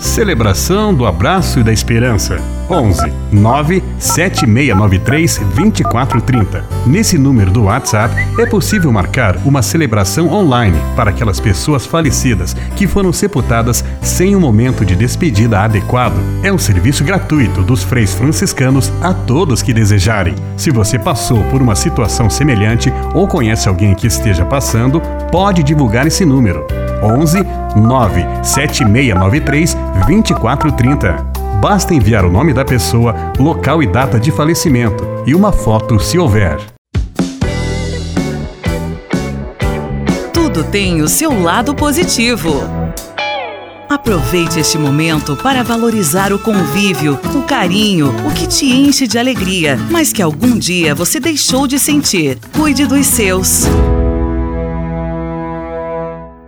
[0.00, 2.55] Celebração do Abraço e da Esperança.
[2.70, 6.64] 11 9 7693 2430.
[6.86, 12.86] Nesse número do WhatsApp é possível marcar uma celebração online para aquelas pessoas falecidas que
[12.86, 16.16] foram sepultadas sem um momento de despedida adequado.
[16.42, 20.34] É um serviço gratuito dos freis franciscanos a todos que desejarem.
[20.56, 25.00] Se você passou por uma situação semelhante ou conhece alguém que esteja passando,
[25.30, 26.66] pode divulgar esse número.
[27.02, 27.44] 11
[27.76, 31.35] 97693 2430.
[31.60, 36.18] Basta enviar o nome da pessoa, local e data de falecimento e uma foto se
[36.18, 36.58] houver.
[40.32, 42.52] Tudo tem o seu lado positivo.
[43.88, 49.78] Aproveite este momento para valorizar o convívio, o carinho, o que te enche de alegria,
[49.90, 52.38] mas que algum dia você deixou de sentir.
[52.54, 53.64] Cuide dos seus.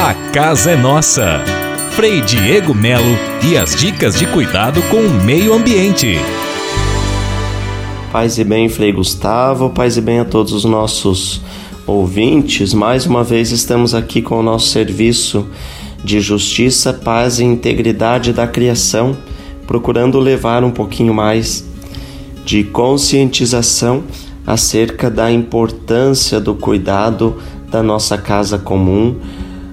[0.00, 1.40] A casa é nossa.
[1.90, 6.14] Frei Diego Melo e as dicas de cuidado com o meio ambiente.
[8.12, 11.42] Paz e bem, Frei Gustavo, paz e bem a todos os nossos
[11.84, 12.72] ouvintes.
[12.72, 15.48] Mais uma vez estamos aqui com o nosso serviço
[16.04, 19.16] de justiça, paz e integridade da criação,
[19.66, 21.64] procurando levar um pouquinho mais
[22.44, 24.04] de conscientização
[24.46, 27.36] acerca da importância do cuidado
[27.68, 29.16] da nossa casa comum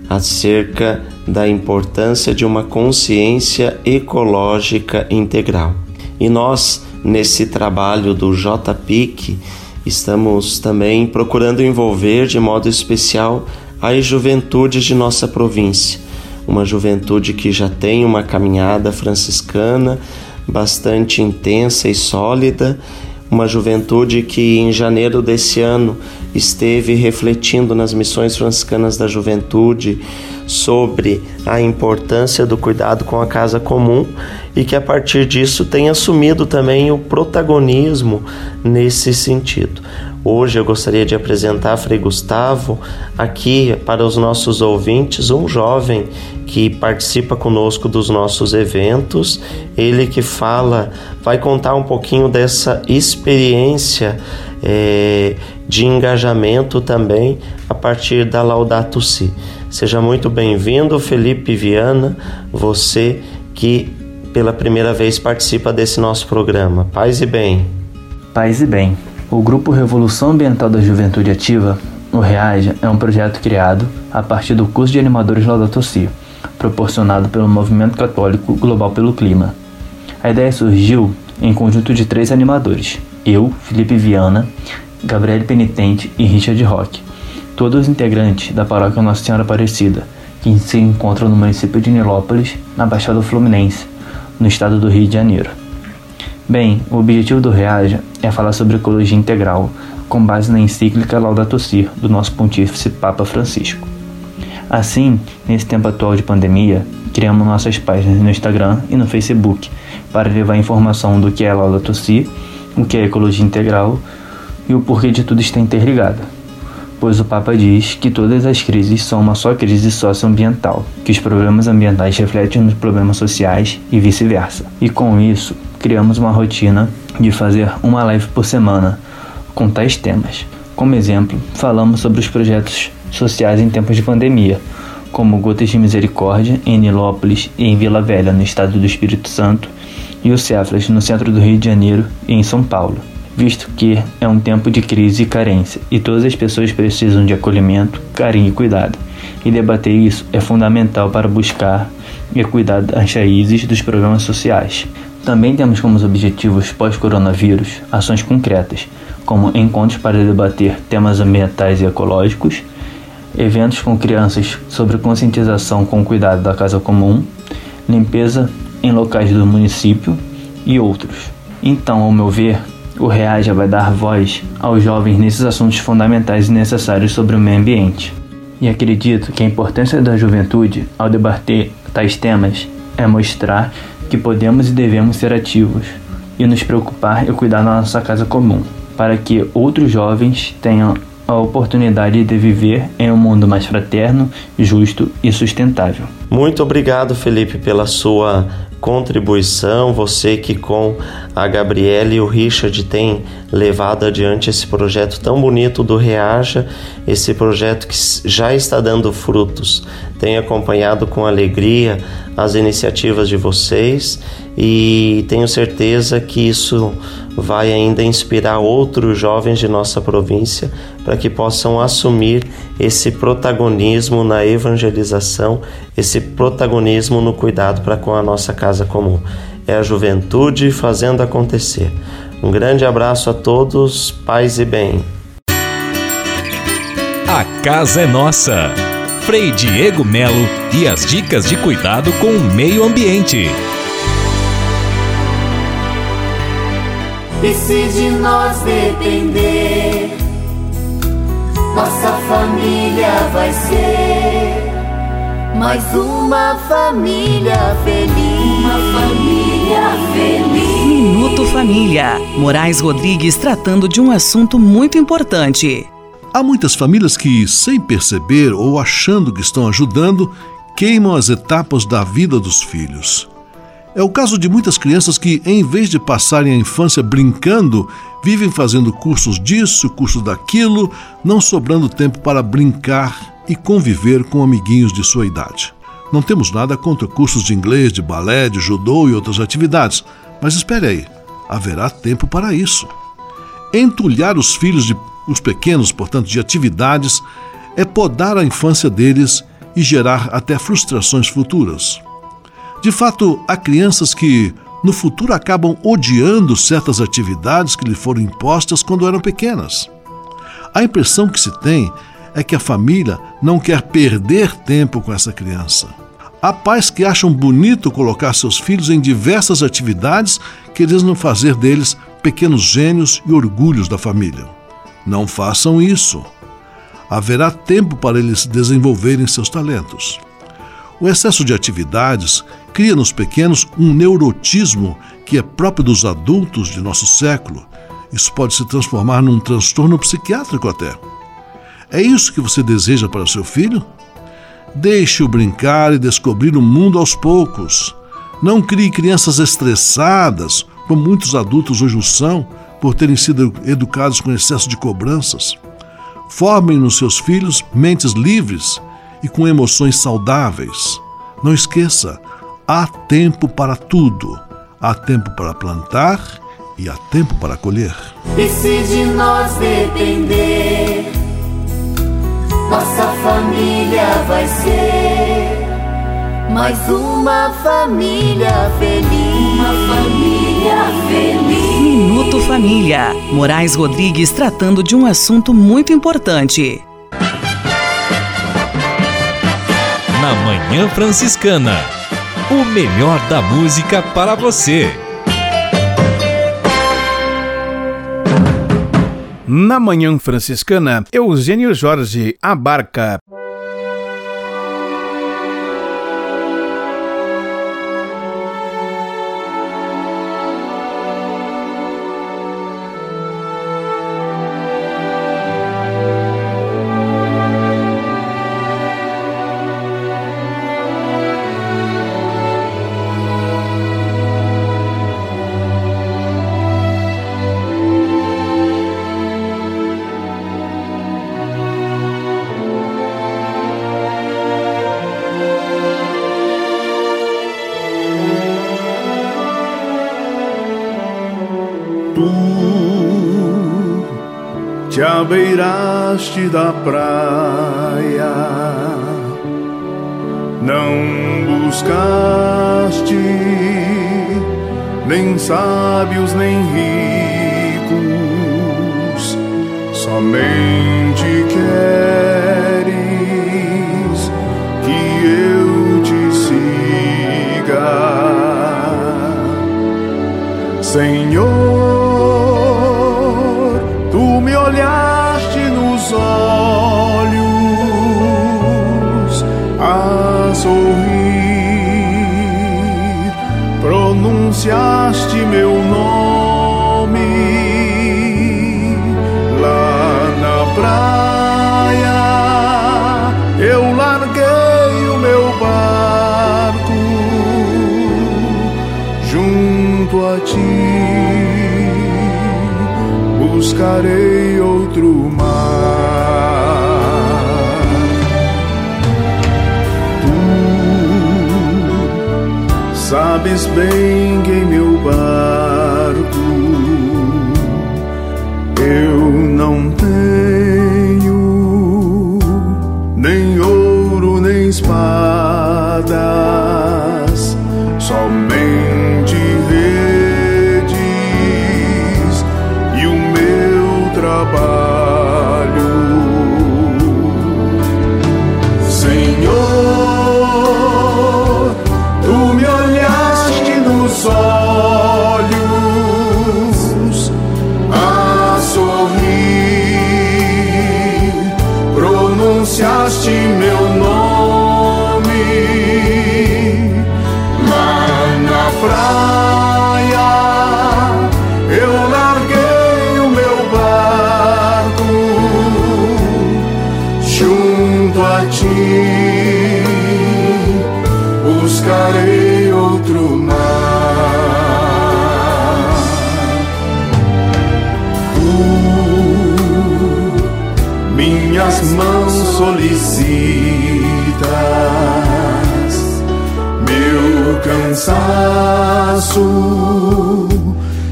[0.10, 5.76] acerca da importância de uma consciência ecológica integral.
[6.20, 9.38] E nós, nesse trabalho do JPIC,
[9.86, 13.48] estamos também procurando envolver de modo especial
[13.82, 16.00] as juventudes de nossa província,
[16.48, 20.00] uma juventude que já tem uma caminhada franciscana
[20.48, 22.80] bastante intensa e sólida
[23.30, 25.98] uma juventude que em janeiro desse ano
[26.36, 30.02] esteve refletindo nas missões franciscanas da juventude
[30.46, 34.06] sobre a importância do cuidado com a casa comum
[34.56, 38.24] e que a partir disso tem assumido também o protagonismo
[38.64, 39.82] nesse sentido.
[40.28, 42.80] Hoje eu gostaria de apresentar Frei Gustavo
[43.16, 46.08] aqui para os nossos ouvintes, um jovem
[46.48, 49.40] que participa conosco dos nossos eventos,
[49.78, 54.18] ele que fala, vai contar um pouquinho dessa experiência
[54.66, 55.36] é,
[55.68, 57.38] de engajamento também
[57.70, 59.32] a partir da Laudato Si.
[59.70, 62.18] Seja muito bem-vindo, Felipe Viana,
[62.52, 63.22] você
[63.54, 63.94] que
[64.34, 66.88] pela primeira vez participa desse nosso programa.
[66.92, 67.66] Paz e bem.
[68.34, 68.98] Paz e bem.
[69.30, 71.78] O Grupo Revolução Ambiental da Juventude Ativa,
[72.12, 76.10] o REAGE, é um projeto criado a partir do curso de animadores Laudato Si,
[76.58, 79.56] proporcionado pelo Movimento Católico Global pelo Clima.
[80.24, 84.48] A ideia surgiu em conjunto de três animadores, eu, Felipe Viana,
[85.04, 87.02] Gabriel Penitente e Richard Roque,
[87.56, 90.08] todos integrantes da paróquia Nossa Senhora Aparecida,
[90.42, 93.88] que se encontra no município de Nilópolis, na Baixada Fluminense,
[94.40, 95.50] no estado do Rio de Janeiro.
[96.48, 99.72] Bem, o objetivo do Reaja é falar sobre ecologia integral,
[100.08, 103.88] com base na encíclica Laudato Si do nosso pontífice Papa Francisco.
[104.70, 109.72] Assim, nesse tempo atual de pandemia, criamos nossas páginas no Instagram e no Facebook
[110.12, 112.30] para levar informação do que é Laudato Si,
[112.76, 114.00] o que é ecologia integral
[114.68, 116.20] e o porquê de tudo está interligado.
[117.00, 121.20] Pois o Papa diz que todas as crises são uma só crise socioambiental, que os
[121.20, 124.66] problemas ambientais refletem nos problemas sociais e vice-versa.
[124.80, 129.00] E com isso, criamos uma rotina de fazer uma live por semana
[129.54, 130.46] com tais temas.
[130.76, 134.60] Como exemplo, falamos sobre os projetos sociais em tempos de pandemia,
[135.12, 139.70] como Gotas de Misericórdia em Nilópolis e em Vila Velha, no estado do Espírito Santo,
[140.26, 142.98] e o Cefras, no centro do Rio de Janeiro e em São Paulo.
[143.38, 147.34] visto que é um tempo de crise e carência e todas as pessoas precisam de
[147.34, 148.98] acolhimento, carinho e cuidado.
[149.44, 151.90] E debater isso é fundamental para buscar
[152.34, 154.88] e cuidar das raízes dos programas sociais.
[155.26, 158.88] Também temos como objetivos pós-coronavírus ações concretas,
[159.26, 162.64] como encontros para debater temas ambientais e ecológicos,
[163.38, 167.22] eventos com crianças sobre conscientização com cuidado da casa comum,
[167.90, 168.50] limpeza
[168.86, 170.16] em locais do município
[170.64, 171.32] e outros.
[171.64, 172.60] Então, ao meu ver,
[173.00, 177.58] o Reaja vai dar voz aos jovens nesses assuntos fundamentais e necessários sobre o meio
[177.58, 178.14] ambiente.
[178.62, 183.74] E acredito que a importância da juventude ao debater tais temas é mostrar
[184.08, 185.88] que podemos e devemos ser ativos
[186.38, 188.62] e nos preocupar e cuidar da nossa casa comum,
[188.96, 190.94] para que outros jovens tenham
[191.28, 194.30] a oportunidade de viver em um mundo mais fraterno,
[194.60, 196.06] justo e sustentável.
[196.30, 198.46] Muito obrigado, Felipe, pela sua
[198.80, 200.96] contribuição, você que com
[201.36, 206.68] a Gabriela e o Richard tem levado adiante esse projeto tão bonito do Reaja,
[207.08, 207.96] esse projeto que
[208.26, 209.86] já está dando frutos.
[210.20, 211.98] Tenho acompanhado com alegria
[212.38, 214.20] as iniciativas de vocês
[214.58, 216.94] e tenho certeza que isso
[217.36, 220.72] vai ainda inspirar outros jovens de nossa província
[221.04, 222.44] para que possam assumir
[222.80, 225.62] esse protagonismo na evangelização,
[225.96, 229.20] esse protagonismo no cuidado para com a nossa casa comum.
[229.68, 231.92] É a juventude fazendo acontecer.
[232.42, 235.04] Um grande abraço a todos, paz e bem.
[237.28, 238.72] A casa é nossa.
[239.22, 243.50] Frei Diego Melo e as dicas de cuidado com o meio ambiente.
[247.46, 250.18] E se de nós depender,
[251.76, 254.74] nossa família vai ser
[255.56, 258.64] mais uma família feliz.
[258.64, 260.86] Uma família feliz.
[260.88, 262.18] Minuto Família.
[262.36, 265.88] Moraes Rodrigues tratando de um assunto muito importante.
[266.34, 270.32] Há muitas famílias que, sem perceber ou achando que estão ajudando,
[270.76, 273.30] queimam as etapas da vida dos filhos.
[273.96, 277.90] É o caso de muitas crianças que, em vez de passarem a infância brincando,
[278.22, 280.92] vivem fazendo cursos disso, cursos daquilo,
[281.24, 285.74] não sobrando tempo para brincar e conviver com amiguinhos de sua idade.
[286.12, 290.04] Não temos nada contra cursos de inglês, de balé, de judô e outras atividades,
[290.42, 291.06] mas espere aí,
[291.48, 292.86] haverá tempo para isso.
[293.74, 294.96] Entulhar os filhos de
[295.28, 297.22] os pequenos, portanto, de atividades,
[297.76, 299.44] é podar a infância deles
[299.76, 302.00] e gerar até frustrações futuras.
[302.82, 304.54] De fato, há crianças que,
[304.84, 309.90] no futuro, acabam odiando certas atividades que lhe foram impostas quando eram pequenas.
[310.74, 311.92] A impressão que se tem
[312.36, 315.88] é que a família não quer perder tempo com essa criança.
[316.42, 320.40] Há pais que acham bonito colocar seus filhos em diversas atividades,
[320.76, 324.46] querendo fazer deles pequenos gênios e orgulhos da família.
[325.08, 326.24] Não façam isso.
[327.10, 330.20] Haverá tempo para eles desenvolverem seus talentos.
[331.00, 332.44] O excesso de atividades
[332.76, 337.66] cria nos pequenos um neurotismo que é próprio dos adultos de nosso século.
[338.12, 340.94] Isso pode se transformar num transtorno psiquiátrico até.
[341.90, 343.82] É isso que você deseja para seu filho?
[344.76, 347.96] Deixe-o brincar e descobrir o mundo aos poucos.
[348.44, 352.46] Não crie crianças estressadas, como muitos adultos hoje o são,
[352.82, 355.58] por terem sido educados com excesso de cobranças.
[356.30, 358.82] Formem nos seus filhos mentes livres
[359.24, 361.00] e com emoções saudáveis.
[361.42, 362.20] Não esqueça,
[362.68, 364.40] há tempo para tudo.
[364.82, 366.20] Há tempo para plantar
[366.78, 367.96] e há tempo para colher.
[368.38, 371.12] E se de nós depender,
[372.70, 375.66] nossa família vai ser
[376.52, 379.54] mais uma família feliz.
[379.54, 380.76] Uma família
[381.08, 381.80] feliz.
[381.82, 383.14] Minuto Família.
[383.32, 386.84] Moraes Rodrigues tratando de um assunto muito importante.
[390.22, 391.95] Na Manhã Franciscana.
[392.52, 394.88] O melhor da música para você.
[399.48, 403.18] Na Manhã Franciscana, Eugênio Jorge abarca.
[445.26, 448.32] beiraste da praia,
[450.62, 453.16] não buscaste
[455.08, 456.58] nem sábios nem
[457.94, 458.08] ricos,
[459.94, 460.95] somente
[503.76, 505.46] buscarei outro mar.
[510.22, 510.32] Tu
[512.96, 514.25] sabes bem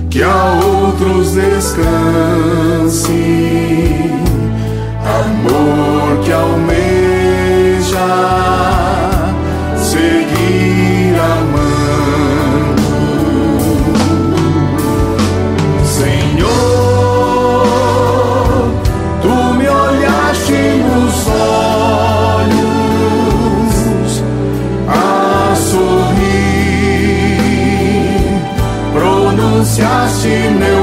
[0.10, 3.12] que a outros descanse,
[5.06, 6.83] amor que aumenta.
[29.76, 30.28] 假戏
[30.60, 30.83] 没有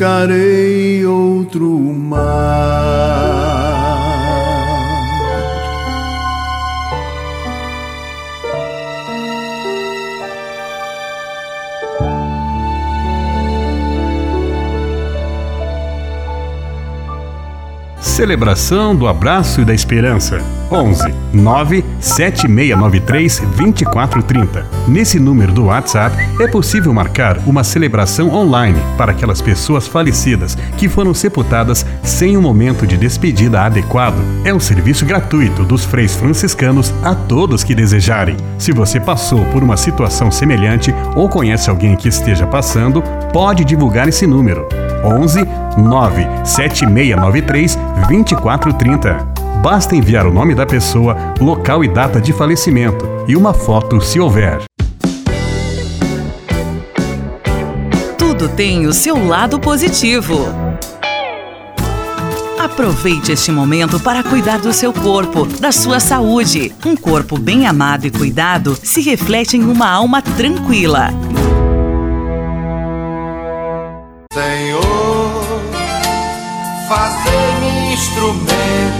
[0.00, 2.20] buscarei outro mar.
[18.00, 20.59] Celebração do abraço e da esperança.
[20.70, 24.66] 11 97693 2430.
[24.88, 30.88] Nesse número do WhatsApp é possível marcar uma celebração online para aquelas pessoas falecidas que
[30.88, 34.18] foram sepultadas sem um momento de despedida adequado.
[34.44, 38.36] É um serviço gratuito dos freis franciscanos a todos que desejarem.
[38.58, 43.02] Se você passou por uma situação semelhante ou conhece alguém que esteja passando,
[43.32, 44.66] pode divulgar esse número.
[45.04, 45.44] 11
[45.78, 49.29] 97693 2430.
[49.62, 54.18] Basta enviar o nome da pessoa, local e data de falecimento e uma foto se
[54.18, 54.62] houver.
[58.16, 60.46] Tudo tem o seu lado positivo.
[62.58, 66.72] Aproveite este momento para cuidar do seu corpo, da sua saúde.
[66.84, 71.08] Um corpo bem amado e cuidado se reflete em uma alma tranquila.
[74.32, 75.44] Senhor,
[76.88, 78.99] fazer-me instrumento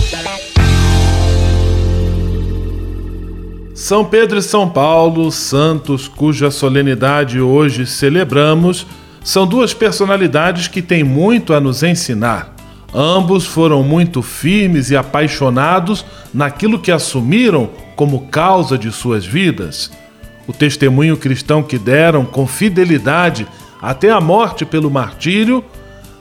[3.81, 8.85] São Pedro e São Paulo, santos cuja solenidade hoje celebramos,
[9.23, 12.53] são duas personalidades que têm muito a nos ensinar.
[12.93, 19.91] Ambos foram muito firmes e apaixonados naquilo que assumiram como causa de suas vidas.
[20.47, 23.47] O testemunho cristão que deram com fidelidade
[23.81, 25.65] até a morte pelo martírio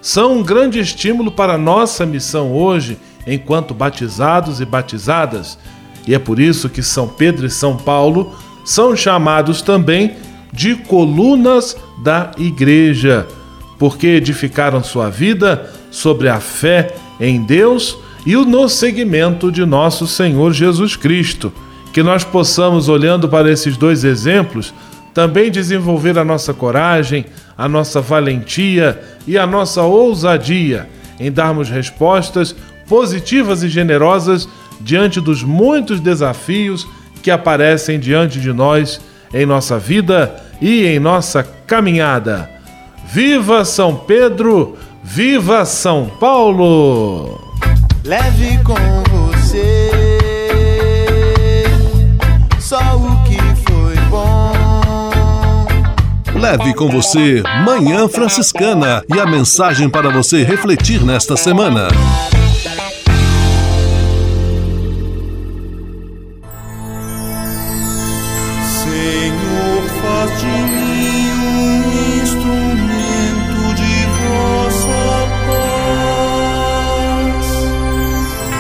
[0.00, 2.96] são um grande estímulo para nossa missão hoje,
[3.26, 5.58] enquanto batizados e batizadas.
[6.07, 8.34] E é por isso que São Pedro e São Paulo
[8.64, 10.12] são chamados também
[10.53, 13.26] de colunas da igreja,
[13.78, 17.96] porque edificaram sua vida sobre a fé em Deus
[18.26, 21.53] e o no seguimento de nosso Senhor Jesus Cristo.
[21.92, 24.72] Que nós possamos, olhando para esses dois exemplos,
[25.12, 27.26] também desenvolver a nossa coragem,
[27.59, 30.88] a nossa valentia e a nossa ousadia
[31.18, 32.57] em darmos respostas
[32.88, 34.48] positivas e generosas
[34.80, 36.86] diante dos muitos desafios
[37.22, 39.00] que aparecem diante de nós
[39.32, 42.50] em nossa vida e em nossa caminhada.
[43.06, 44.76] Viva São Pedro!
[45.02, 47.40] Viva São Paulo!
[48.04, 48.74] Leve com
[49.10, 49.90] você
[52.70, 53.36] só o que
[53.68, 55.66] foi bom.
[56.38, 61.88] Leve com você Manhã Franciscana e a mensagem para você refletir nesta semana.